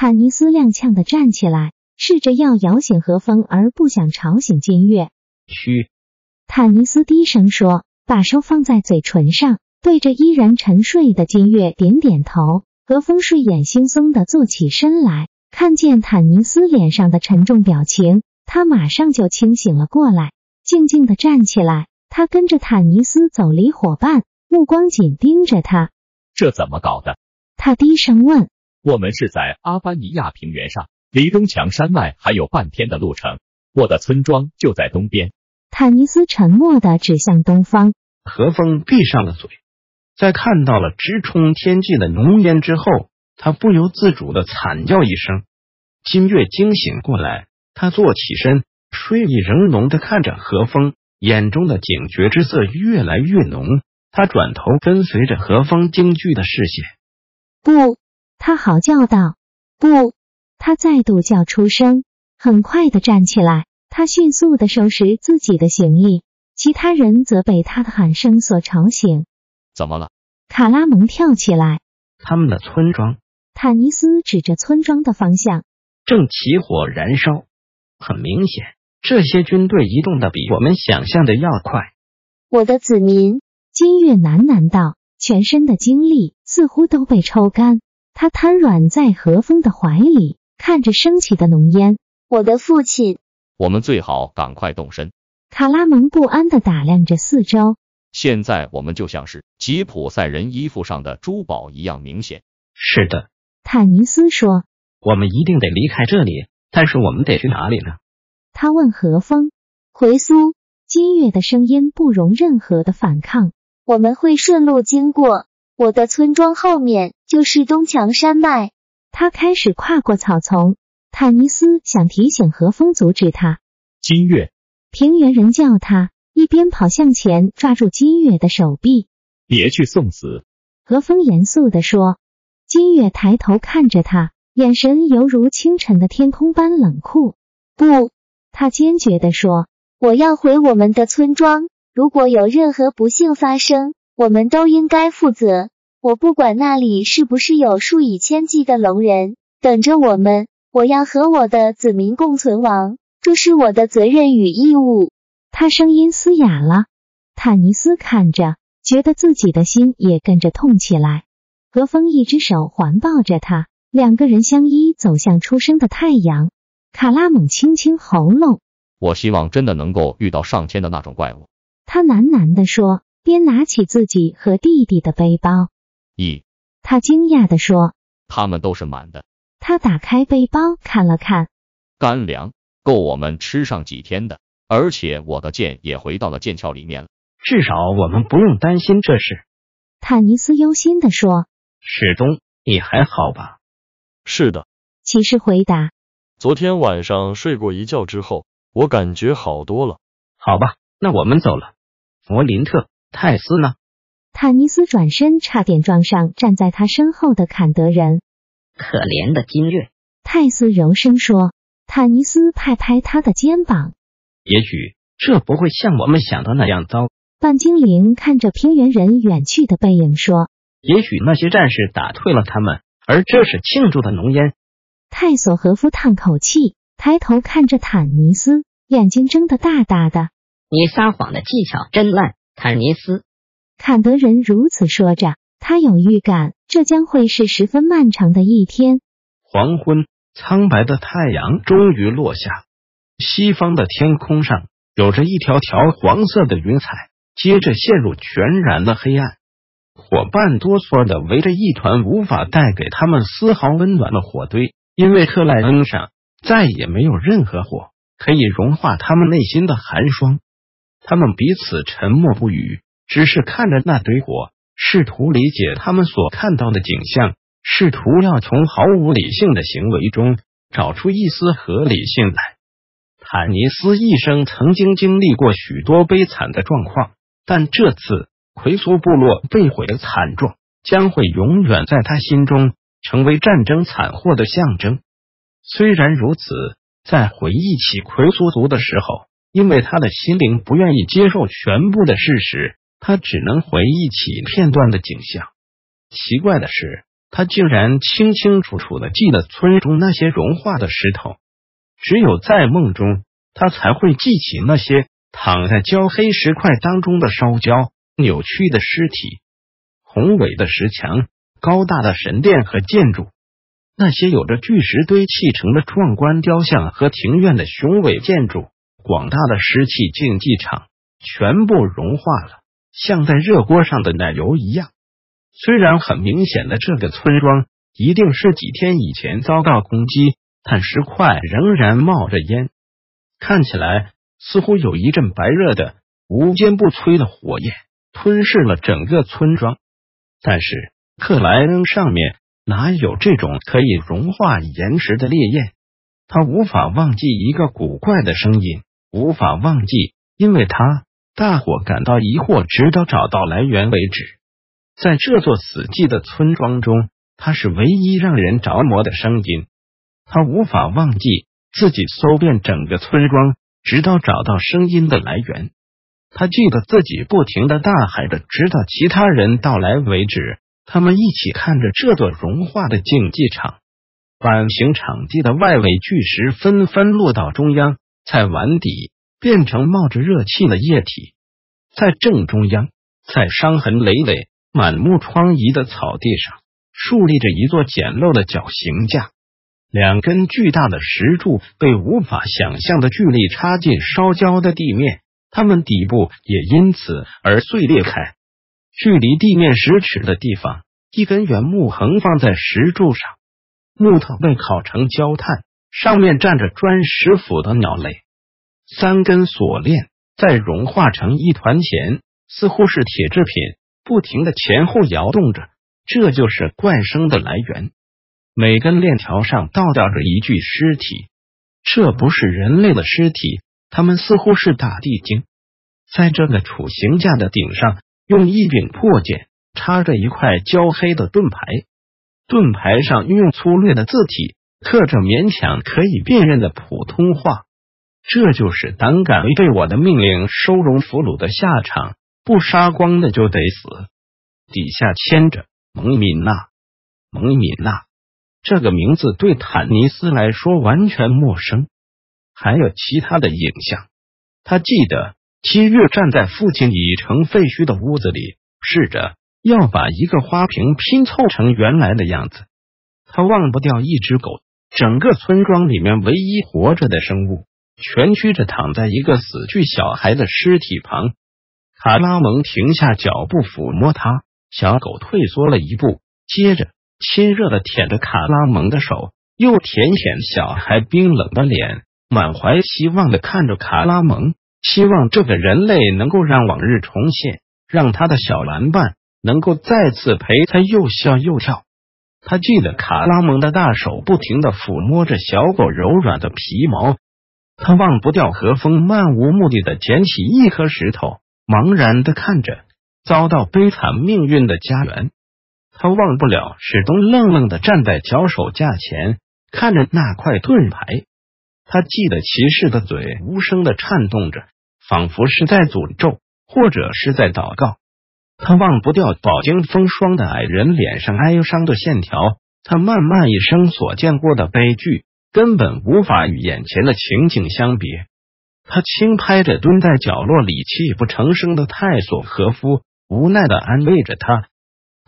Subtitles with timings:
[0.00, 5.08] 坦尼斯踉跄的站起来，试着要摇醒何风，而不想吵醒金月。
[5.48, 5.90] 嘘，
[6.46, 12.62] 坦尼斯低声说，把手放在嘴唇上，对着依然沉睡的金月点点头。
[12.86, 20.30] 何风睡眼惺忪的坐起身来，看见坦尼斯脸上的沉重表情，他马上就清醒了过来，
[20.62, 21.88] 静静的站起来。
[22.08, 25.90] 他跟着坦尼斯走离伙伴，目光紧盯着他。
[26.36, 27.18] 这怎么搞的？
[27.56, 28.48] 他低声问。
[28.88, 33.38] 我们是在阿凡尼亚平原上，离东墙山脉还有半天的路程。
[33.74, 35.30] 我的村庄就在东边。
[35.70, 37.92] 坦尼斯沉默的指向东方。
[38.24, 39.50] 何风闭上了嘴，
[40.16, 45.42] 在看到了直冲天际的浓烟之后，他不由自主的惨叫一声。
[46.02, 53.66] 金月惊醒过来，他坐起身，睡意仍浓的看着何风，眼中的警觉之色越来越浓。
[54.10, 56.84] 他转头跟随着何风惊惧的视线，
[57.62, 57.98] 不。
[58.38, 59.36] 他嚎叫道
[59.78, 60.14] ：“不！”
[60.58, 62.04] 他再度叫出声，
[62.38, 63.66] 很快的站起来。
[63.90, 66.22] 他迅速的收拾自己的行李，
[66.54, 69.24] 其他人则被他的喊声所吵醒。
[69.74, 70.10] 怎么了？
[70.48, 71.80] 卡拉蒙跳起来。
[72.18, 73.16] 他们的村庄。
[73.54, 75.64] 坦尼斯指着村庄的方向，
[76.04, 77.44] 正起火燃烧。
[77.98, 78.64] 很明显，
[79.00, 81.92] 这些军队移动的比我们想象的要快。
[82.50, 83.40] 我的子民，
[83.72, 87.80] 金月喃喃道，全身的精力似乎都被抽干。
[88.20, 91.98] 他瘫软在何风的怀里，看着升起的浓烟。
[92.28, 93.18] 我的父亲，
[93.56, 95.12] 我们最好赶快动身。
[95.50, 97.76] 卡拉蒙不安的打量着四周。
[98.10, 102.42] 现在我们就像是吉普赛人衣服上的珠宝一样明显。
[102.74, 103.28] 是的，
[103.62, 104.64] 坦尼斯说。
[105.00, 107.98] 我们一定得离开这里，但是我们得去哪里呢？
[108.52, 109.52] 他问何风。
[109.92, 110.54] 回苏。
[110.88, 113.52] 金月的声音不容任何的反抗。
[113.84, 115.46] 我们会顺路经过。
[115.76, 118.72] 我的村庄后面就是东墙山脉。
[119.12, 120.76] 他开始跨过草丛。
[121.10, 123.60] 坦尼斯想提醒何风阻止他。
[124.00, 124.50] 金月，
[124.90, 129.08] 平原人叫他，一边跑向前，抓住金月的手臂。
[129.46, 130.44] 别去送死。
[130.84, 132.18] 何风严肃地说。
[132.66, 137.34] 金月抬头看着他，眼神犹如清晨的天空般冷酷。
[137.76, 138.10] 不，
[138.52, 139.68] 他坚决地说，
[139.98, 141.68] 我要回我们的村庄。
[141.94, 143.92] 如果有任何不幸发生。
[144.14, 145.70] 我们都应该负责。
[146.00, 155.10] 我不管那里是不是有数以千计的龙人等着我们，我要和我的子民共存亡，这是我的责任与义务。
[155.50, 156.84] 他声音嘶哑了。
[157.34, 158.54] 坦尼斯看着，
[158.84, 161.24] 觉得自己的心也跟着痛起来。
[161.72, 166.50] 何风一只手环抱着他，两个人相依走向初升的太阳。
[166.92, 168.60] 卡拉蒙清清喉咙，
[169.00, 171.48] 我希望真的能够遇到上天的那种怪物。
[171.86, 173.02] 他喃喃地说。
[173.24, 175.68] 边拿起自己和弟弟的背包，
[176.18, 176.42] 咦？
[176.82, 177.94] 他惊讶地说
[178.26, 179.24] ：“他们都是满的。”
[179.60, 181.48] 他打开背包看了看，
[181.96, 182.52] 干粮
[182.82, 187.08] 够我们吃上几天的，而且我的剑也回到了剑鞘里面了。
[187.38, 189.44] 至少我们不用担心这事。
[190.00, 191.46] 坦尼斯忧心地说
[191.78, 193.58] ：“史东，你还好吧
[194.26, 194.66] ？”“是的。”
[195.04, 195.92] 骑士回答。
[196.36, 200.00] “昨天晚上睡过一觉之后，我感觉好多了。
[200.36, 201.74] ”“好吧，那我们走了。”
[202.26, 202.88] 弗林特。
[203.12, 203.74] 泰斯呢？
[204.32, 208.20] 坦尼斯转身，差点撞上站在他身后的坎德人。
[208.76, 209.88] 可怜的金月，
[210.22, 211.52] 泰斯柔声说。
[211.90, 213.94] 坦尼斯拍拍他的肩膀。
[214.44, 217.08] 也许这不会像我们想的那样糟。
[217.40, 220.50] 半精灵看着平原人远去的背影说。
[220.82, 224.52] 也许那些战士打退了他们，而这是庆祝的浓烟。
[225.08, 230.28] 泰索和夫叹口气，抬头看着坦尼斯，眼睛睁得大大的。
[230.68, 232.34] 你撒谎的技巧真烂。
[232.54, 233.24] 坦尼斯，
[233.78, 239.00] 坎德人如此说着，他有预感，这将会是十分漫长的一天。
[239.42, 242.64] 黄昏，苍白的太阳终于落下，
[243.18, 246.88] 西方的天空上有着一条条黄色的云彩，
[247.34, 249.36] 接着陷入全然的黑暗。
[249.94, 256.10] 伙伴哆嗦的围着一团无法带给他们丝毫温暖的火堆，因为克莱恩上
[256.42, 260.40] 再也没有任何火可以融化他们内心的寒霜。
[261.00, 267.34] 他们彼此沉默不语，只是看着那堆火，试图理解他们所看到的景象。
[267.70, 270.38] 试图要从毫无理性的行为中
[270.70, 272.36] 找出一丝合理性来。
[273.20, 277.10] 坦尼斯一生曾经经历过许多悲惨的状况，
[277.44, 282.72] 但这次奎苏部落被毁的惨状将会永远在他心中
[283.02, 285.00] 成为战争惨祸的象征。
[285.62, 286.54] 虽然如此，
[287.04, 295.48] 在回忆起奎苏族的时候，因为他的心灵不愿意接受全部的事实，他只能回忆起片段的景象。
[296.10, 301.36] 奇怪的是，他竟然清清楚楚的记得村中那些融化的石头。
[302.00, 303.24] 只有在梦中，
[303.54, 309.40] 他才会记起那些躺在焦黑石块当中的烧焦、扭曲的尸体、
[310.02, 311.26] 宏伟的石墙、
[311.60, 313.28] 高大的神殿和建筑，
[313.96, 318.68] 那些有着巨石堆砌成的壮观雕像和庭院的雄伟建筑、
[319.02, 320.86] 广大的石器竞技场，
[321.18, 322.57] 全部融化了，
[322.92, 324.90] 像在热锅上的奶油一样。
[325.52, 330.36] 虽然很明显的，这个村庄一定是几天以前遭到攻击。
[330.70, 332.68] 但石块仍然冒着烟，
[333.38, 335.94] 看起来似乎有一阵白热的、
[336.28, 337.72] 无坚不摧的火焰
[338.12, 339.78] 吞噬了整个村庄。
[340.42, 342.36] 但是克莱恩上面
[342.66, 345.72] 哪有这种可以融化岩石的烈焰？
[346.26, 351.04] 他无法忘记一个古怪的声音，无法忘记，因为他
[351.38, 354.24] 大伙感到疑惑，直到找到来源为止。
[355.00, 359.66] 在这座死寂的村庄中，他是唯一让人着魔的声音。
[360.24, 363.54] 他无法忘记自己搜遍整个村庄，
[363.84, 365.70] 直到找到声音的来源。
[366.30, 370.58] 他记得自己不停的大喊着，直到其他人到来为止。
[370.86, 373.76] 他们一起看着这座融化的竞技场，
[374.40, 377.96] 板形场地的外围巨石纷纷落到中央，
[378.26, 381.34] 在碗底变成冒着热气的液体。
[381.94, 382.88] 在正中央，
[383.24, 386.60] 在伤痕累累、满目疮痍的草地上，
[386.92, 389.30] 竖立着一座简陋的绞刑架。
[389.90, 395.20] 两根巨大的石柱被无法想象的巨力插进烧焦的地面，
[395.50, 398.34] 它们底部也因此而碎裂开。
[398.92, 403.30] 距离地面十尺的地方，一根圆木横放在石柱上，
[403.94, 408.20] 木头被烤成焦炭，上面站着砖石斧的鸟类。
[408.96, 415.68] 三根锁链在融化成一团前，似乎是铁制品，不停的前后摇动着。
[416.06, 417.90] 这就是怪声的来源。
[418.54, 421.28] 每根链条上倒吊着一具尸体，
[421.84, 425.44] 这不是人类的尸体，他们似乎是大地精。
[426.10, 431.58] 在这个处刑架的顶上，用一柄破剑插着一块焦黑的盾牌，
[432.46, 437.64] 盾牌上运用粗略的字体刻着勉强可以辨认的普通话
[438.28, 442.14] ：“这就是胆敢违背我的命令收容俘虏的下场，
[442.44, 444.06] 不杀光的就得死。”
[444.70, 445.64] 底下牵着
[445.94, 446.52] “蒙敏娜，
[447.30, 448.02] 蒙敏娜”。
[448.62, 451.86] 这个名字对坦尼斯来说完全陌生，
[452.54, 454.08] 还有其他的影像。
[454.62, 462.66] 他记得七月站在父亲已成废墟的屋子里，试着要把一个花瓶拼凑成原来的样子。
[463.24, 464.60] 他忘不掉一只狗，
[464.90, 467.64] 整个村庄里面唯一活着的生物，
[468.00, 471.32] 蜷曲着躺在一个死去小孩的尸体旁。
[472.02, 476.88] 卡拉蒙停下脚步抚摸它，小狗退缩了一步，接着。
[477.20, 487.58] 亲热的舔着卡拉蒙的手，又舔舔小孩冰冷的脸，满怀希望的看着卡拉蒙，希望这个人类能够让往日重现，
[487.88, 491.82] 让他的小玩伴能够再次陪他又笑又跳。
[492.40, 497.16] 他记得卡拉蒙的大手不停的抚摸着小狗柔软的皮毛，
[497.80, 502.80] 他忘不掉何风漫无目的的捡起一颗石头，茫然的看着
[503.24, 505.30] 遭到悲惨命运的家园。
[505.92, 509.38] 他忘不了始终愣愣的站在脚手架前，
[509.70, 511.22] 看着那块盾牌。
[511.84, 514.64] 他记得骑士的嘴无声的颤动着，
[515.08, 517.96] 仿佛是在诅咒，或者是在祷告。
[518.58, 522.58] 他忘不掉饱经风霜的矮人脸上哀伤的线条。
[522.82, 528.06] 他漫漫一生所见过的悲剧，根本无法与眼前的情景相比。
[528.84, 534.68] 他轻拍着蹲在角落里泣不成声的泰索和夫，无奈的安慰着他。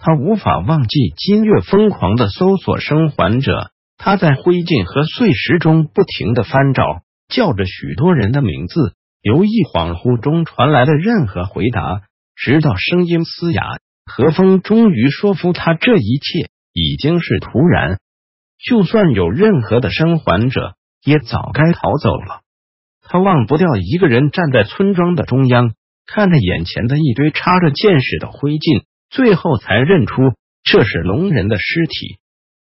[0.03, 12.00] 他无法忘记金月疯狂的搜索生还者，他在灰烬和碎石中不停的翻找，叫着许多人的名字，由一恍惚中传来的任何回答，
[12.35, 13.62] 直到声音嘶哑，
[14.07, 17.99] 何风终于说服他，这一切已经是突然，
[18.62, 20.75] 就算有任何的生还者，
[21.05, 22.43] 也早该逃走了。
[23.02, 25.75] 他忘不掉一个人站在村庄的中央，
[26.07, 28.85] 看着眼前的一堆插着箭矢的灰烬。
[29.09, 30.23] 最后才认出
[30.62, 32.21] 这是龙人的尸体。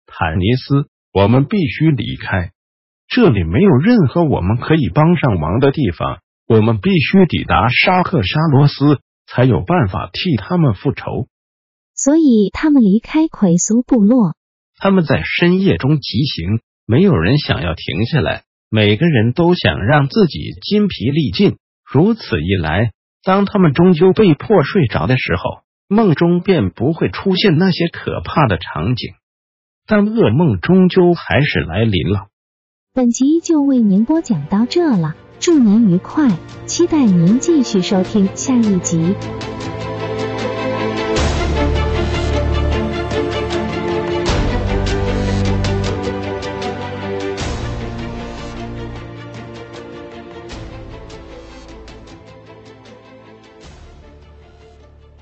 [0.06, 2.50] 坦尼斯，我们必须离开，
[3.06, 6.18] 这里没有任何我们可以帮上忙的地方。
[6.48, 11.28] 我们必须抵达沙克沙罗斯，才有办法替他们复仇。
[11.94, 14.34] 所以他们离开奎苏部落。
[14.78, 18.42] 他们在深夜中疾行，没有人想要停下来。
[18.70, 21.56] 每个人都想让自己筋疲力尽。
[21.84, 22.90] 如此一来，
[23.22, 29.12] 当他们终究被迫睡着的时候，梦中便不会出现那些可怕的场景。
[29.86, 32.26] 但噩梦终究还是来临了。
[32.94, 36.30] 本集就为您播讲到这了，祝您愉快，
[36.66, 39.14] 期待您继续收听下一集。